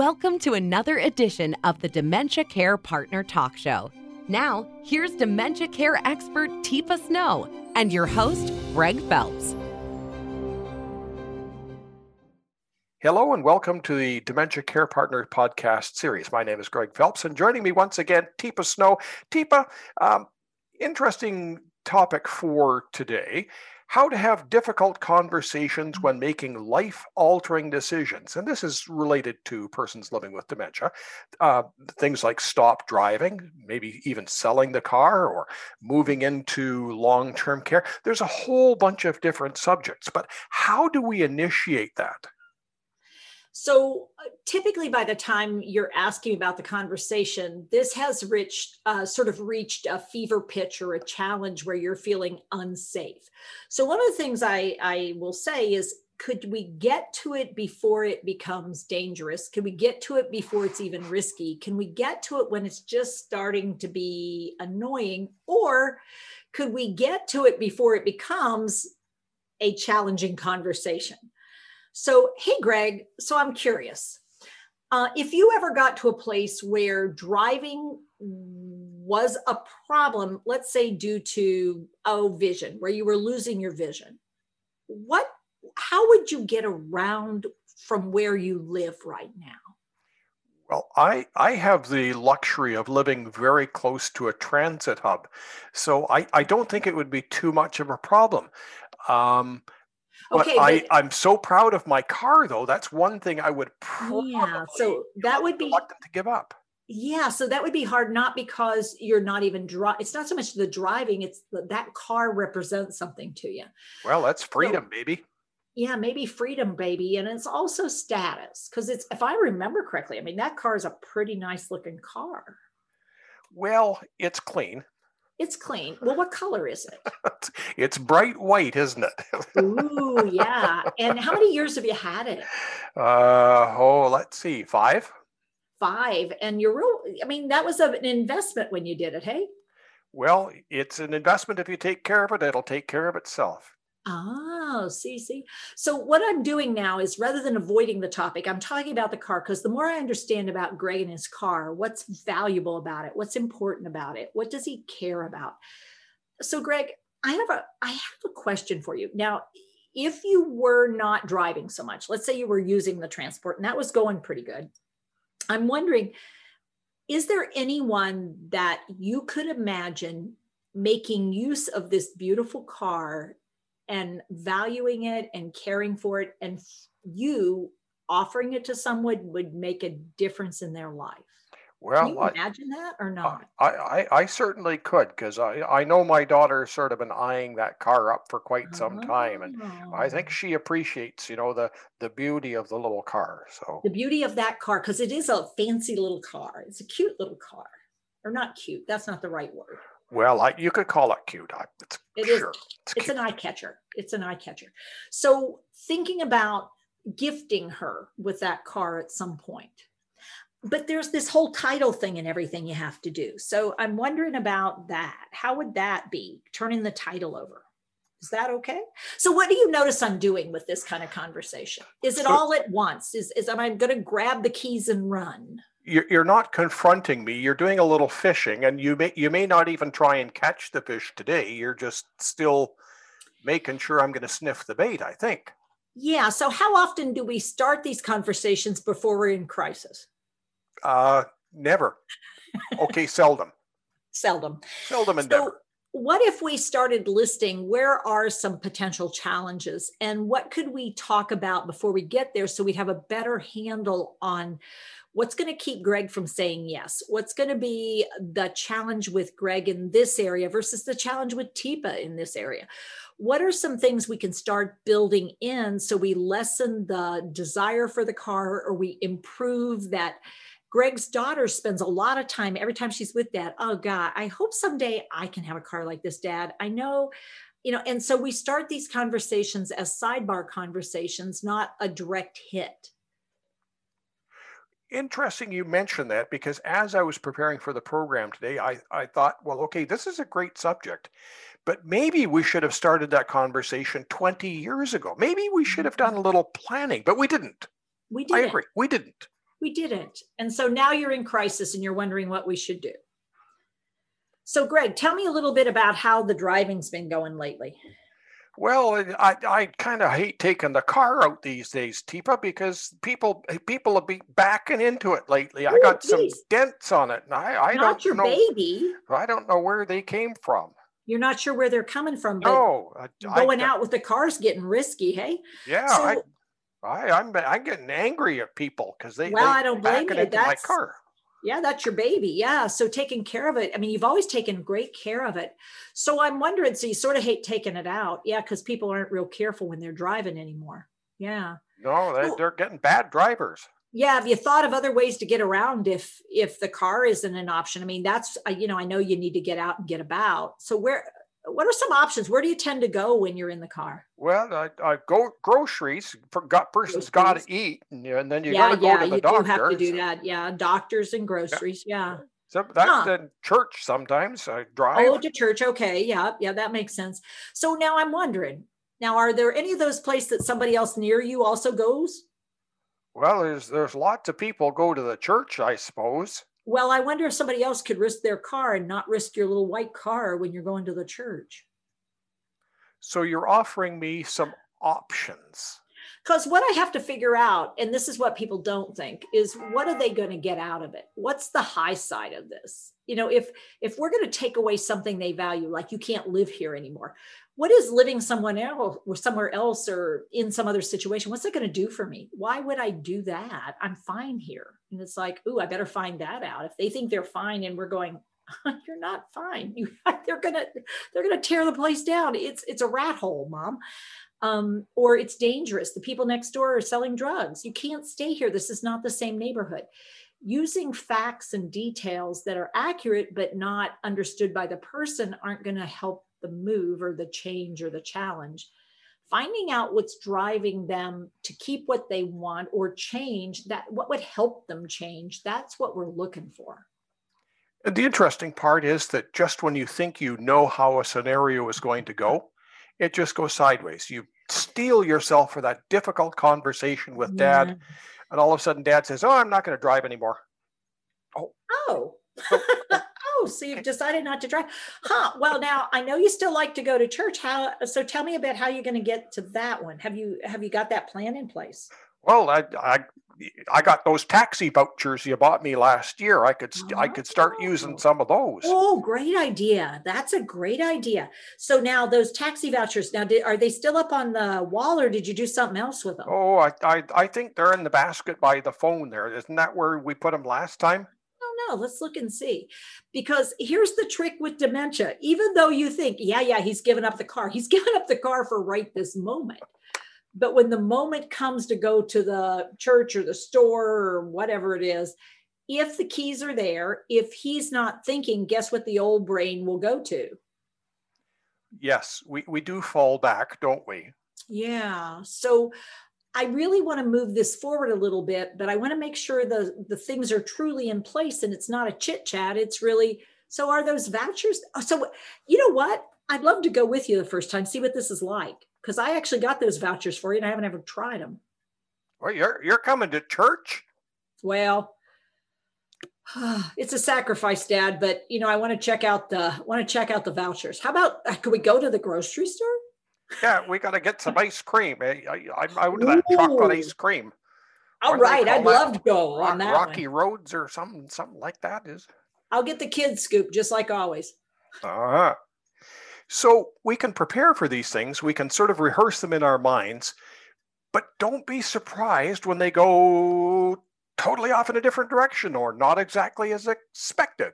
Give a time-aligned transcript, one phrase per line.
[0.00, 3.92] Welcome to another edition of the Dementia Care Partner Talk Show.
[4.28, 9.54] Now, here's dementia care expert Teepa Snow and your host, Greg Phelps.
[13.00, 16.32] Hello and welcome to the Dementia Care Partner podcast series.
[16.32, 18.96] My name is Greg Phelps, and joining me once again, Teepa Snow.
[19.30, 19.66] Teepa,
[20.00, 20.28] um,
[20.80, 21.60] interesting
[21.90, 23.48] topic for today
[23.88, 28.36] how to have difficult conversations when making life altering decisions.
[28.36, 30.92] And this is related to persons living with dementia.
[31.40, 31.64] Uh,
[31.98, 35.48] things like stop driving, maybe even selling the car or
[35.82, 37.82] moving into long term care.
[38.04, 42.28] There's a whole bunch of different subjects, but how do we initiate that?
[43.52, 49.04] So uh, typically, by the time you're asking about the conversation, this has reached uh,
[49.04, 53.28] sort of reached a fever pitch or a challenge where you're feeling unsafe.
[53.68, 57.56] So one of the things I, I will say is, could we get to it
[57.56, 59.48] before it becomes dangerous?
[59.48, 61.56] Can we get to it before it's even risky?
[61.56, 65.30] Can we get to it when it's just starting to be annoying?
[65.46, 65.98] Or
[66.52, 68.86] could we get to it before it becomes
[69.60, 71.16] a challenging conversation?
[71.92, 74.18] So, hey, Greg, so I'm curious.
[74.92, 80.90] Uh, if you ever got to a place where driving was a problem, let's say
[80.90, 84.18] due to oh vision, where you were losing your vision,
[84.86, 85.26] what
[85.76, 87.46] how would you get around
[87.86, 89.70] from where you live right now?
[90.68, 95.26] Well, I, I have the luxury of living very close to a transit hub.
[95.72, 98.50] So I, I don't think it would be too much of a problem.
[99.08, 99.62] Um,
[100.32, 102.66] Okay, but I, I'm so proud of my car, though.
[102.66, 104.64] That's one thing I would probably yeah.
[104.74, 106.54] So that would be reluctant to give up.
[106.92, 110.34] Yeah, so that would be hard, not because you're not even dri It's not so
[110.34, 113.64] much the driving; it's the, that car represents something to you.
[114.04, 115.22] Well, that's freedom, so, baby.
[115.76, 119.06] Yeah, maybe freedom, baby, and it's also status because it's.
[119.12, 122.44] If I remember correctly, I mean that car is a pretty nice looking car.
[123.54, 124.84] Well, it's clean.
[125.40, 125.96] It's clean.
[126.02, 127.50] Well, what color is it?
[127.78, 129.58] it's bright white, isn't it?
[129.58, 130.82] Ooh, yeah.
[130.98, 132.44] And how many years have you had it?
[132.96, 135.10] Uh, oh, let's see, five.
[135.78, 136.32] Five.
[136.42, 139.46] And you're real, I mean, that was an investment when you did it, hey?
[140.12, 141.60] Well, it's an investment.
[141.60, 143.76] If you take care of it, it'll take care of itself.
[144.06, 145.44] Oh, see, see.
[145.76, 149.16] So what I'm doing now is rather than avoiding the topic, I'm talking about the
[149.16, 153.12] car because the more I understand about Greg and his car, what's valuable about it,
[153.14, 155.56] what's important about it, what does he care about?
[156.40, 159.10] So, Greg, I have a I have a question for you.
[159.14, 159.42] Now,
[159.94, 163.64] if you were not driving so much, let's say you were using the transport and
[163.66, 164.70] that was going pretty good.
[165.48, 166.12] I'm wondering,
[167.08, 170.34] is there anyone that you could imagine
[170.74, 173.34] making use of this beautiful car
[173.90, 176.58] and valuing it and caring for it and
[177.04, 177.70] you
[178.08, 181.18] offering it to someone would make a difference in their life
[181.82, 183.48] well, Can you imagine I, that or not?
[183.58, 187.56] I, I, I certainly could because I, I know my daughter sort of been eyeing
[187.56, 189.02] that car up for quite some oh.
[189.02, 189.62] time, and
[189.94, 190.30] I think oh.
[190.30, 193.46] she appreciates, you know, the the beauty of the little car.
[193.50, 196.64] So the beauty of that car because it is a fancy little car.
[196.68, 197.70] It's a cute little car,
[198.24, 198.82] or not cute.
[198.86, 199.78] That's not the right word.
[200.10, 201.50] Well, I, you could call it cute.
[201.54, 202.56] I, it's, it sure, is,
[202.86, 203.78] it's, it's an eye catcher.
[203.94, 204.72] It's an eye catcher.
[205.10, 206.70] So thinking about
[207.16, 209.70] gifting her with that car at some point.
[210.62, 213.38] But there's this whole title thing and everything you have to do.
[213.38, 215.26] So I'm wondering about that.
[215.30, 217.62] How would that be turning the title over?
[218.22, 218.82] Is that okay?
[219.16, 221.84] So what do you notice I'm doing with this kind of conversation?
[222.04, 223.14] Is it all at once?
[223.14, 225.62] Is, is am I going to grab the keys and run?
[225.90, 227.34] You're, you're not confronting me.
[227.34, 230.70] You're doing a little fishing and you may you may not even try and catch
[230.70, 231.52] the fish today.
[231.52, 232.74] You're just still
[233.44, 235.52] making sure i'm going to sniff the bait i think.
[235.94, 240.06] Yeah so how often do we start these conversations before we're in crisis?
[240.82, 241.96] Uh never.
[242.78, 243.52] Okay seldom.
[244.12, 244.60] Seldom.
[244.86, 245.62] Seldom and so, never.
[245.92, 251.32] what if we started listing where are some potential challenges and what could we talk
[251.32, 254.58] about before we get there so we'd have a better handle on
[255.12, 257.02] what's going to keep Greg from saying yes?
[257.08, 261.52] What's going to be the challenge with Greg in this area versus the challenge with
[261.54, 262.68] Teepa in this area?
[263.16, 268.04] What are some things we can start building in so we lessen the desire for
[268.04, 270.16] the car or we improve that?
[270.70, 273.54] Greg's daughter spends a lot of time every time she's with dad.
[273.58, 276.54] Oh, God, I hope someday I can have a car like this, dad.
[276.60, 277.10] I know
[277.62, 282.88] you know and so we start these conversations as sidebar conversations not a direct hit
[284.90, 289.06] interesting you mentioned that because as I was preparing for the program today, I, I
[289.06, 291.08] thought, well, okay, this is a great subject,
[291.64, 295.14] but maybe we should have started that conversation 20 years ago.
[295.18, 296.26] Maybe we should have done a mm-hmm.
[296.26, 297.68] little planning, but we didn't.
[298.10, 298.44] We didn't.
[298.44, 298.64] I agree.
[298.74, 299.28] We didn't.
[299.60, 300.22] We didn't.
[300.38, 302.92] And so now you're in crisis and you're wondering what we should do.
[304.44, 307.76] So, Greg, tell me a little bit about how the driving's been going lately.
[308.60, 313.42] Well, I, I kind of hate taking the car out these days, Teepa, because people
[313.48, 315.64] eh, people have been backing into it lately.
[315.64, 316.10] Ooh, I got geez.
[316.10, 318.92] some dents on it, and I, I not don't your know, baby.
[319.08, 320.72] I don't know where they came from.
[321.06, 322.40] You're not sure where they're coming from.
[322.40, 322.92] But no,
[323.34, 325.12] going I, out with the car's getting risky.
[325.12, 325.38] Hey.
[325.66, 326.16] Yeah, so, I,
[326.86, 329.30] I, I'm I'm getting angry at people because they.
[329.30, 330.26] Well, they I don't blame you.
[330.26, 330.96] That's, my car.
[331.42, 332.28] Yeah, that's your baby.
[332.28, 332.66] Yeah.
[332.66, 333.72] So taking care of it.
[333.74, 335.56] I mean, you've always taken great care of it.
[335.94, 338.20] So I'm wondering, so you sort of hate taking it out.
[338.24, 340.88] Yeah, because people aren't real careful when they're driving anymore.
[341.18, 341.56] Yeah.
[341.82, 343.66] No, they, they're getting bad drivers.
[343.92, 344.14] Yeah.
[344.14, 347.48] Have you thought of other ways to get around if if the car isn't an
[347.48, 347.82] option?
[347.82, 350.00] I mean, that's uh, you know, I know you need to get out and get
[350.00, 350.62] about.
[350.62, 351.04] So where
[351.46, 352.28] what are some options?
[352.28, 354.04] Where do you tend to go when you're in the car?
[354.16, 356.14] Well, I, I go groceries.
[356.32, 359.08] For got person's got to eat, and, and, then you yeah, got to go to
[359.08, 359.42] the you doctor.
[359.42, 360.24] do have to do that.
[360.24, 361.84] Yeah, doctors and groceries.
[361.86, 362.18] Yeah.
[362.18, 362.18] yeah.
[362.48, 363.12] So that's huh.
[363.12, 364.48] in church sometimes.
[364.48, 365.08] I oh, drive.
[365.08, 365.62] Oh, to church.
[365.62, 366.04] Okay.
[366.04, 366.32] Yeah.
[366.40, 366.52] Yeah.
[366.52, 367.20] That makes sense.
[367.54, 368.64] So now I'm wondering.
[369.00, 372.24] Now, are there any of those places that somebody else near you also goes?
[373.14, 377.26] Well, there's there's lots of people go to the church, I suppose well, I wonder
[377.26, 380.52] if somebody else could risk their car and not risk your little white car when
[380.52, 381.66] you're going to the church.
[383.00, 385.80] So you're offering me some options.
[386.24, 389.56] Because what I have to figure out, and this is what people don't think, is
[389.72, 391.06] what are they going to get out of it?
[391.14, 392.92] What's the high side of this?
[393.06, 396.28] You know, if if we're going to take away something they value, like you can't
[396.28, 397.16] live here anymore,
[397.60, 401.28] what is living someone else or somewhere else or in some other situation?
[401.28, 402.30] What's it going to do for me?
[402.32, 403.74] Why would i do that?
[403.82, 404.68] I'm fine here.
[404.90, 406.64] And it's like ooh i better find that out.
[406.64, 408.18] If they think they're fine and we're going
[408.86, 409.74] you're not fine.
[409.76, 409.90] You
[410.26, 410.64] they're gonna
[411.12, 412.34] they're gonna tear the place down.
[412.34, 413.76] It's it's a rat hole mom.
[414.40, 415.92] Um, or it's dangerous.
[415.92, 417.62] The people next door are selling drugs.
[417.62, 418.48] You can't stay here.
[418.48, 419.82] This is not the same neighborhood.
[420.42, 425.76] Using facts and details that are accurate but not understood by the person aren't going
[425.76, 428.68] to help the move or the change or the challenge.
[429.30, 434.20] Finding out what's driving them to keep what they want or change that what would
[434.20, 436.84] help them change that's what we're looking for.
[437.84, 441.80] The interesting part is that just when you think you know how a scenario is
[441.80, 442.50] going to go
[443.00, 444.10] it just goes sideways.
[444.10, 447.74] You steel yourself for that difficult conversation with dad yeah.
[448.30, 450.38] and all of a sudden dad says oh i'm not going to drive anymore.
[451.36, 451.52] Oh
[451.88, 452.16] oh,
[452.50, 453.00] oh.
[453.38, 454.66] Oh, so you've decided not to drive.
[455.04, 455.32] Huh.
[455.38, 457.38] Well, now I know you still like to go to church.
[457.38, 459.98] How so tell me about how you're going to get to that one.
[459.98, 461.88] Have you have you got that plan in place?
[462.22, 463.04] Well, I I
[463.72, 466.44] I got those taxi vouchers you bought me last year.
[466.44, 466.98] I could oh.
[466.98, 467.96] I could start using oh.
[467.96, 468.62] some of those.
[468.64, 470.02] Oh, great idea!
[470.04, 471.30] That's a great idea.
[471.56, 473.12] So now those taxi vouchers.
[473.12, 476.04] Now, did, are they still up on the wall, or did you do something else
[476.04, 476.26] with them?
[476.28, 479.10] Oh, I, I I think they're in the basket by the phone.
[479.10, 481.06] There isn't that where we put them last time?
[481.68, 481.74] Know.
[481.74, 482.68] Let's look and see.
[483.12, 485.16] Because here's the trick with dementia.
[485.20, 488.16] Even though you think, yeah, yeah, he's given up the car, he's given up the
[488.16, 489.60] car for right this moment.
[490.34, 494.76] But when the moment comes to go to the church or the store or whatever
[494.76, 495.14] it is,
[495.68, 499.78] if the keys are there, if he's not thinking, guess what the old brain will
[499.78, 500.30] go to?
[501.78, 504.12] Yes, we, we do fall back, don't we?
[504.48, 505.20] Yeah.
[505.22, 505.72] So
[506.34, 509.16] I really want to move this forward a little bit, but I want to make
[509.16, 512.56] sure the, the things are truly in place and it's not a chit chat.
[512.56, 514.60] It's really, so are those vouchers?
[514.76, 515.10] Oh, so,
[515.46, 516.06] you know what?
[516.28, 518.98] I'd love to go with you the first time, see what this is like, because
[518.98, 521.40] I actually got those vouchers for you and I haven't ever tried them.
[522.20, 523.84] Well, you're, you're coming to church?
[524.42, 524.94] Well,
[526.76, 529.92] it's a sacrifice, Dad, but you know, I want to check out the want to
[529.92, 530.80] check out the vouchers.
[530.80, 532.68] How about uh, could we go to the grocery store?
[533.42, 534.96] Yeah, we got to get some ice cream.
[535.00, 535.22] I,
[535.56, 537.32] I, I would that chocolate ice cream.
[538.02, 539.72] All right, I'd love to go on that.
[539.72, 540.16] Rocky one.
[540.16, 542.06] Roads or something, something like that is.
[542.50, 544.32] I'll get the kids scoop just like always.
[544.82, 545.34] Uh-huh.
[546.28, 548.22] So we can prepare for these things.
[548.22, 550.14] We can sort of rehearse them in our minds,
[550.92, 553.82] but don't be surprised when they go
[554.16, 557.52] totally off in a different direction or not exactly as expected.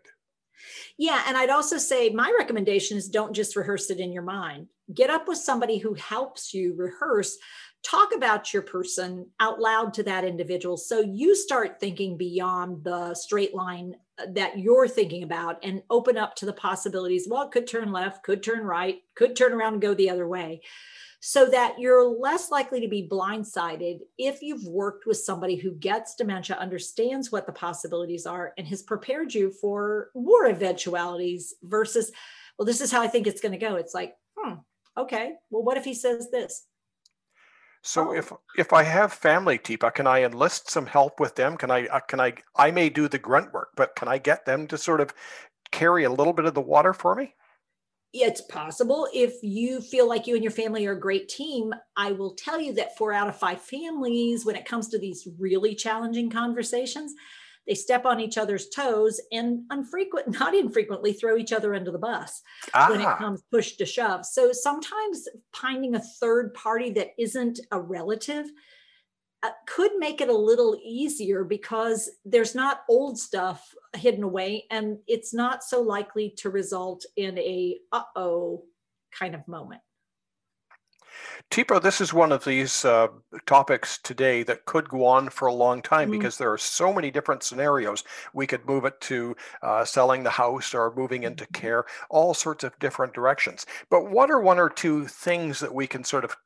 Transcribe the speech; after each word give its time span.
Yeah. 0.99 1.23
And 1.27 1.37
I'd 1.37 1.51
also 1.51 1.79
say 1.79 2.11
my 2.11 2.33
recommendation 2.39 2.97
is 2.97 3.09
don't 3.09 3.35
just 3.35 3.57
rehearse 3.57 3.91
it 3.91 4.01
in 4.01 4.13
your 4.13 4.23
mind. 4.23 4.69
Get 4.95 5.11
up 5.11 5.29
with 5.29 5.39
somebody 5.39 5.79
who 5.79 5.95
helps 5.95 6.55
you 6.55 6.75
rehearse. 6.77 7.37
Talk 7.83 8.15
about 8.15 8.53
your 8.53 8.63
person 8.63 9.27
out 9.39 9.61
loud 9.61 9.95
to 9.95 10.03
that 10.05 10.25
individual. 10.25 10.77
So 10.77 11.01
you 11.01 11.37
start 11.37 11.79
thinking 11.79 12.17
beyond 12.17 12.85
the 12.85 13.15
straight 13.15 13.55
line 13.55 13.97
uh, 14.19 14.27
that 14.35 14.59
you're 14.59 14.89
thinking 14.89 15.23
about 15.23 15.65
and 15.65 15.83
open 15.91 16.17
up 16.17 16.35
to 16.37 16.47
the 16.47 16.53
possibilities. 16.53 17.27
Well, 17.29 17.43
it 17.43 17.53
could 17.53 17.67
turn 17.67 17.93
left, 17.93 18.25
could 18.25 18.43
turn 18.43 18.65
right, 18.65 18.99
could 19.15 19.37
turn 19.37 19.53
around 19.53 19.75
and 19.75 19.83
go 19.83 19.95
the 19.95 20.11
other 20.11 20.27
way 20.27 20.63
so 21.21 21.47
that 21.47 21.79
you're 21.79 22.07
less 22.07 22.51
likely 22.51 22.81
to 22.81 22.89
be 22.89 23.09
blindsided 23.09 24.01
if 24.19 24.43
you've 24.43 24.67
worked 24.67 25.07
with 25.07 25.17
somebody 25.19 25.57
who 25.57 25.73
gets 25.73 26.15
dementia, 26.15 26.57
understands 26.57 27.33
what 27.33 27.47
the 27.47 27.53
possibilities 27.53 28.27
are, 28.27 28.53
and 28.59 28.67
has 28.67 28.83
prepared 28.83 29.35
you 29.35 29.51
for 29.51 30.11
more 30.15 30.47
eventualities 30.47 31.55
versus, 31.63 32.13
well, 32.59 32.67
this 32.67 32.81
is 32.81 32.93
how 32.93 33.03
I 33.03 33.09
think 33.09 33.27
it's 33.27 33.41
going 33.41 33.53
to 33.53 33.59
go. 33.59 33.77
It's 33.77 33.95
like, 33.95 34.15
hmm, 34.37 34.55
okay, 34.97 35.35
well, 35.51 35.63
what 35.63 35.77
if 35.77 35.85
he 35.85 35.95
says 35.95 36.31
this? 36.31 36.67
So 37.83 38.11
oh. 38.11 38.15
if 38.15 38.33
if 38.59 38.73
I 38.73 38.83
have 38.83 39.13
family, 39.13 39.59
Teepa, 39.59 39.95
can 39.95 40.09
I 40.09 40.25
enlist 40.25 40.71
some 40.71 40.87
help 40.87 41.21
with 41.21 41.37
them? 41.37 41.57
Can 41.57 41.71
I 41.71 41.87
uh, 41.87 42.01
can 42.01 42.19
I 42.19 42.35
I 42.57 42.73
may 42.73 42.89
do 42.89 43.07
the 43.07 43.19
grunt 43.19 43.53
work, 43.53 43.69
but 43.77 43.95
can 43.95 44.09
I 44.09 44.19
get 44.19 44.45
them 44.45 44.67
to 44.69 44.77
sort 44.77 45.01
of 45.01 45.15
carry 45.71 46.03
a 46.03 46.11
little 46.11 46.33
bit 46.33 46.47
of 46.47 46.55
the 46.55 46.61
water 46.61 46.93
for 46.93 47.15
me? 47.15 47.36
It's 48.23 48.41
possible 48.41 49.09
if 49.13 49.35
you 49.43 49.81
feel 49.81 50.09
like 50.09 50.27
you 50.27 50.35
and 50.35 50.43
your 50.43 50.51
family 50.51 50.87
are 50.87 50.93
a 50.93 51.01
great 51.01 51.29
team. 51.29 51.75
I 51.97 52.13
will 52.13 52.35
tell 52.35 52.61
you 52.61 52.73
that 52.75 52.97
four 52.97 53.13
out 53.13 53.29
of 53.29 53.39
five 53.39 53.61
families, 53.61 54.47
when 54.47 54.57
it 54.57 54.65
comes 54.65 54.89
to 54.89 54.99
these 54.99 55.29
really 55.39 55.75
challenging 55.75 56.31
conversations, 56.31 57.13
they 57.67 57.75
step 57.75 58.07
on 58.07 58.21
each 58.21 58.39
other's 58.39 58.69
toes 58.69 59.21
and 59.33 59.65
unfrequent 59.71 60.29
not 60.41 60.55
infrequently 60.55 61.13
throw 61.13 61.37
each 61.37 61.53
other 61.53 61.75
under 61.75 61.91
the 61.91 61.99
bus 61.99 62.43
ah. 62.75 62.89
when 62.89 63.01
it 63.01 63.07
ah. 63.07 63.17
comes 63.17 63.43
push 63.51 63.73
to 63.77 63.85
shove 63.85 64.25
so 64.25 64.53
sometimes 64.53 65.29
finding 65.53 65.95
a 65.95 66.03
third 66.21 66.55
party 66.55 66.91
that 66.91 67.09
isn't 67.19 67.61
a 67.73 67.81
relative 67.81 68.47
could 69.67 69.93
make 69.99 70.21
it 70.21 70.29
a 70.29 70.37
little 70.37 70.79
easier 70.83 71.45
because 71.45 72.11
there's 72.25 72.55
not 72.55 72.83
old 72.89 73.19
stuff 73.19 73.75
hidden 73.95 74.23
away 74.23 74.65
and 74.71 74.99
it's 75.07 75.33
not 75.33 75.63
so 75.63 75.81
likely 75.81 76.31
to 76.31 76.51
result 76.51 77.05
in 77.17 77.39
a 77.39 77.79
uh-oh 77.93 78.63
kind 79.13 79.35
of 79.35 79.47
moment 79.47 79.81
Teepa, 81.51 81.81
this 81.81 82.01
is 82.01 82.13
one 82.13 82.33
of 82.33 82.45
these 82.45 82.85
uh, 82.85 83.09
topics 83.47 83.99
today 84.03 84.43
that 84.43 84.65
could 84.65 84.89
go 84.89 85.07
on 85.07 85.31
for 85.31 85.47
a 85.47 85.55
long 85.55 85.81
time 85.81 86.11
mm-hmm. 86.11 86.19
because 86.19 86.37
there 86.37 86.53
are 86.53 86.59
so 86.59 86.93
many 86.93 87.11
different 87.11 87.43
scenarios. 87.43 88.05
We 88.35 88.47
could 88.47 88.67
move 88.67 88.85
it 88.85 89.01
to 89.03 89.37
uh, 89.63 89.85
selling 89.85 90.25
the 90.25 90.31
house 90.31 90.75
or 90.75 90.95
moving 90.97 91.23
into 91.23 91.45
mm-hmm. 91.45 91.61
care, 91.61 91.85
all 92.11 92.35
sorts 92.35 92.65
of 92.65 92.79
different 92.79 93.15
directions. 93.15 93.65
But 93.91 94.11
what 94.11 94.31
are 94.31 94.41
one 94.41 94.59
or 94.59 94.69
two 94.69 95.07
things 95.07 95.61
that 95.61 95.73
we 95.73 95.87
can 95.87 96.05
sort 96.05 96.25
of 96.25 96.37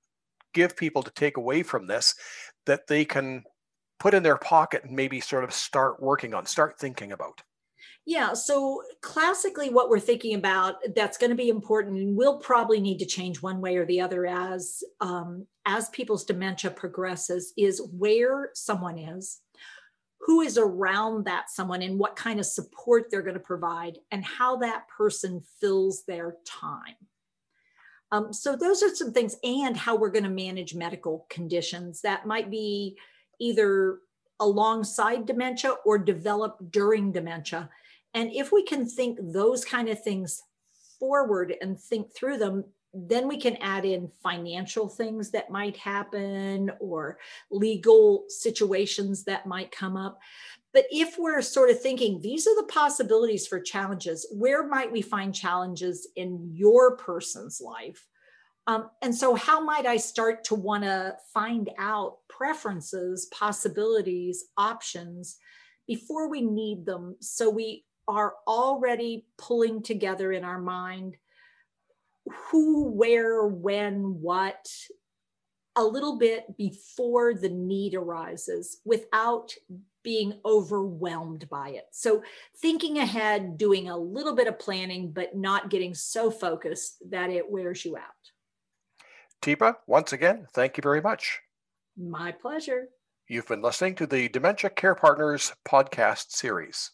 give 0.52 0.76
people 0.76 1.02
to 1.02 1.10
take 1.12 1.36
away 1.36 1.62
from 1.62 1.86
this 1.86 2.14
that 2.66 2.86
they 2.86 3.04
can 3.04 3.44
put 3.98 4.14
in 4.14 4.22
their 4.22 4.38
pocket 4.38 4.84
and 4.84 4.96
maybe 4.96 5.20
sort 5.20 5.44
of 5.44 5.52
start 5.52 6.02
working 6.02 6.34
on, 6.34 6.46
start 6.46 6.78
thinking 6.78 7.12
about? 7.12 7.42
Yeah. 8.06 8.32
So 8.32 8.82
classically, 9.02 9.70
what 9.70 9.90
we're 9.90 10.00
thinking 10.00 10.34
about 10.34 10.76
that's 10.94 11.18
going 11.18 11.30
to 11.30 11.36
be 11.36 11.48
important, 11.48 11.98
and 11.98 12.16
we'll 12.16 12.38
probably 12.38 12.80
need 12.80 12.98
to 12.98 13.06
change 13.06 13.42
one 13.42 13.60
way 13.60 13.76
or 13.76 13.86
the 13.86 14.00
other 14.00 14.26
as 14.26 14.82
um, 15.00 15.46
as 15.66 15.90
people's 15.90 16.24
dementia 16.24 16.70
progresses, 16.70 17.52
is 17.56 17.82
where 17.96 18.50
someone 18.54 18.98
is, 18.98 19.40
who 20.20 20.40
is 20.40 20.56
around 20.58 21.26
that 21.26 21.50
someone, 21.50 21.82
and 21.82 21.98
what 21.98 22.16
kind 22.16 22.40
of 22.40 22.46
support 22.46 23.10
they're 23.10 23.22
going 23.22 23.34
to 23.34 23.40
provide, 23.40 23.98
and 24.10 24.24
how 24.24 24.56
that 24.56 24.88
person 24.88 25.42
fills 25.60 26.02
their 26.08 26.36
time. 26.46 26.96
Um, 28.12 28.32
so 28.32 28.56
those 28.56 28.82
are 28.82 28.94
some 28.94 29.12
things, 29.12 29.36
and 29.44 29.76
how 29.76 29.96
we're 29.96 30.10
going 30.10 30.24
to 30.24 30.30
manage 30.30 30.74
medical 30.74 31.26
conditions 31.30 32.00
that 32.02 32.26
might 32.26 32.50
be 32.50 32.96
either 33.38 33.98
alongside 34.40 35.26
dementia 35.26 35.74
or 35.84 35.98
develop 35.98 36.58
during 36.70 37.12
dementia 37.12 37.68
and 38.14 38.30
if 38.32 38.52
we 38.52 38.62
can 38.64 38.86
think 38.86 39.18
those 39.20 39.64
kind 39.64 39.88
of 39.88 40.02
things 40.02 40.42
forward 40.98 41.54
and 41.60 41.78
think 41.78 42.14
through 42.14 42.38
them, 42.38 42.64
then 42.92 43.28
we 43.28 43.36
can 43.36 43.56
add 43.56 43.84
in 43.84 44.10
financial 44.22 44.88
things 44.88 45.30
that 45.30 45.50
might 45.50 45.76
happen 45.76 46.72
or 46.80 47.18
legal 47.50 48.24
situations 48.28 49.24
that 49.24 49.46
might 49.46 49.70
come 49.70 49.96
up. 49.96 50.18
But 50.72 50.84
if 50.90 51.18
we're 51.18 51.42
sort 51.42 51.70
of 51.70 51.80
thinking 51.80 52.20
these 52.20 52.46
are 52.46 52.54
the 52.56 52.68
possibilities 52.68 53.46
for 53.46 53.60
challenges, 53.60 54.26
where 54.32 54.66
might 54.66 54.92
we 54.92 55.02
find 55.02 55.34
challenges 55.34 56.08
in 56.16 56.50
your 56.52 56.96
person's 56.96 57.60
life? 57.60 58.06
Um, 58.66 58.90
and 59.02 59.14
so, 59.14 59.34
how 59.34 59.60
might 59.60 59.86
I 59.86 59.96
start 59.96 60.44
to 60.44 60.54
want 60.54 60.84
to 60.84 61.16
find 61.34 61.70
out 61.78 62.18
preferences, 62.28 63.28
possibilities, 63.32 64.44
options 64.56 65.38
before 65.88 66.28
we 66.28 66.40
need 66.40 66.86
them 66.86 67.16
so 67.20 67.50
we 67.50 67.84
are 68.06 68.34
already 68.46 69.26
pulling 69.38 69.82
together 69.82 70.32
in 70.32 70.44
our 70.44 70.60
mind 70.60 71.16
who, 72.26 72.90
where, 72.90 73.44
when, 73.46 74.20
what, 74.20 74.68
a 75.76 75.84
little 75.84 76.18
bit 76.18 76.56
before 76.56 77.34
the 77.34 77.48
need 77.48 77.94
arises 77.94 78.80
without 78.84 79.52
being 80.02 80.34
overwhelmed 80.44 81.48
by 81.48 81.70
it. 81.70 81.86
So, 81.92 82.22
thinking 82.58 82.98
ahead, 82.98 83.58
doing 83.58 83.88
a 83.88 83.96
little 83.96 84.34
bit 84.34 84.46
of 84.46 84.58
planning, 84.58 85.12
but 85.12 85.36
not 85.36 85.70
getting 85.70 85.94
so 85.94 86.30
focused 86.30 87.02
that 87.10 87.30
it 87.30 87.50
wears 87.50 87.84
you 87.84 87.96
out. 87.96 88.04
Teepa, 89.42 89.76
once 89.86 90.12
again, 90.12 90.46
thank 90.52 90.76
you 90.76 90.82
very 90.82 91.00
much. 91.00 91.40
My 91.96 92.32
pleasure. 92.32 92.88
You've 93.28 93.46
been 93.46 93.62
listening 93.62 93.94
to 93.96 94.06
the 94.06 94.28
Dementia 94.28 94.70
Care 94.70 94.94
Partners 94.94 95.52
podcast 95.66 96.32
series. 96.32 96.90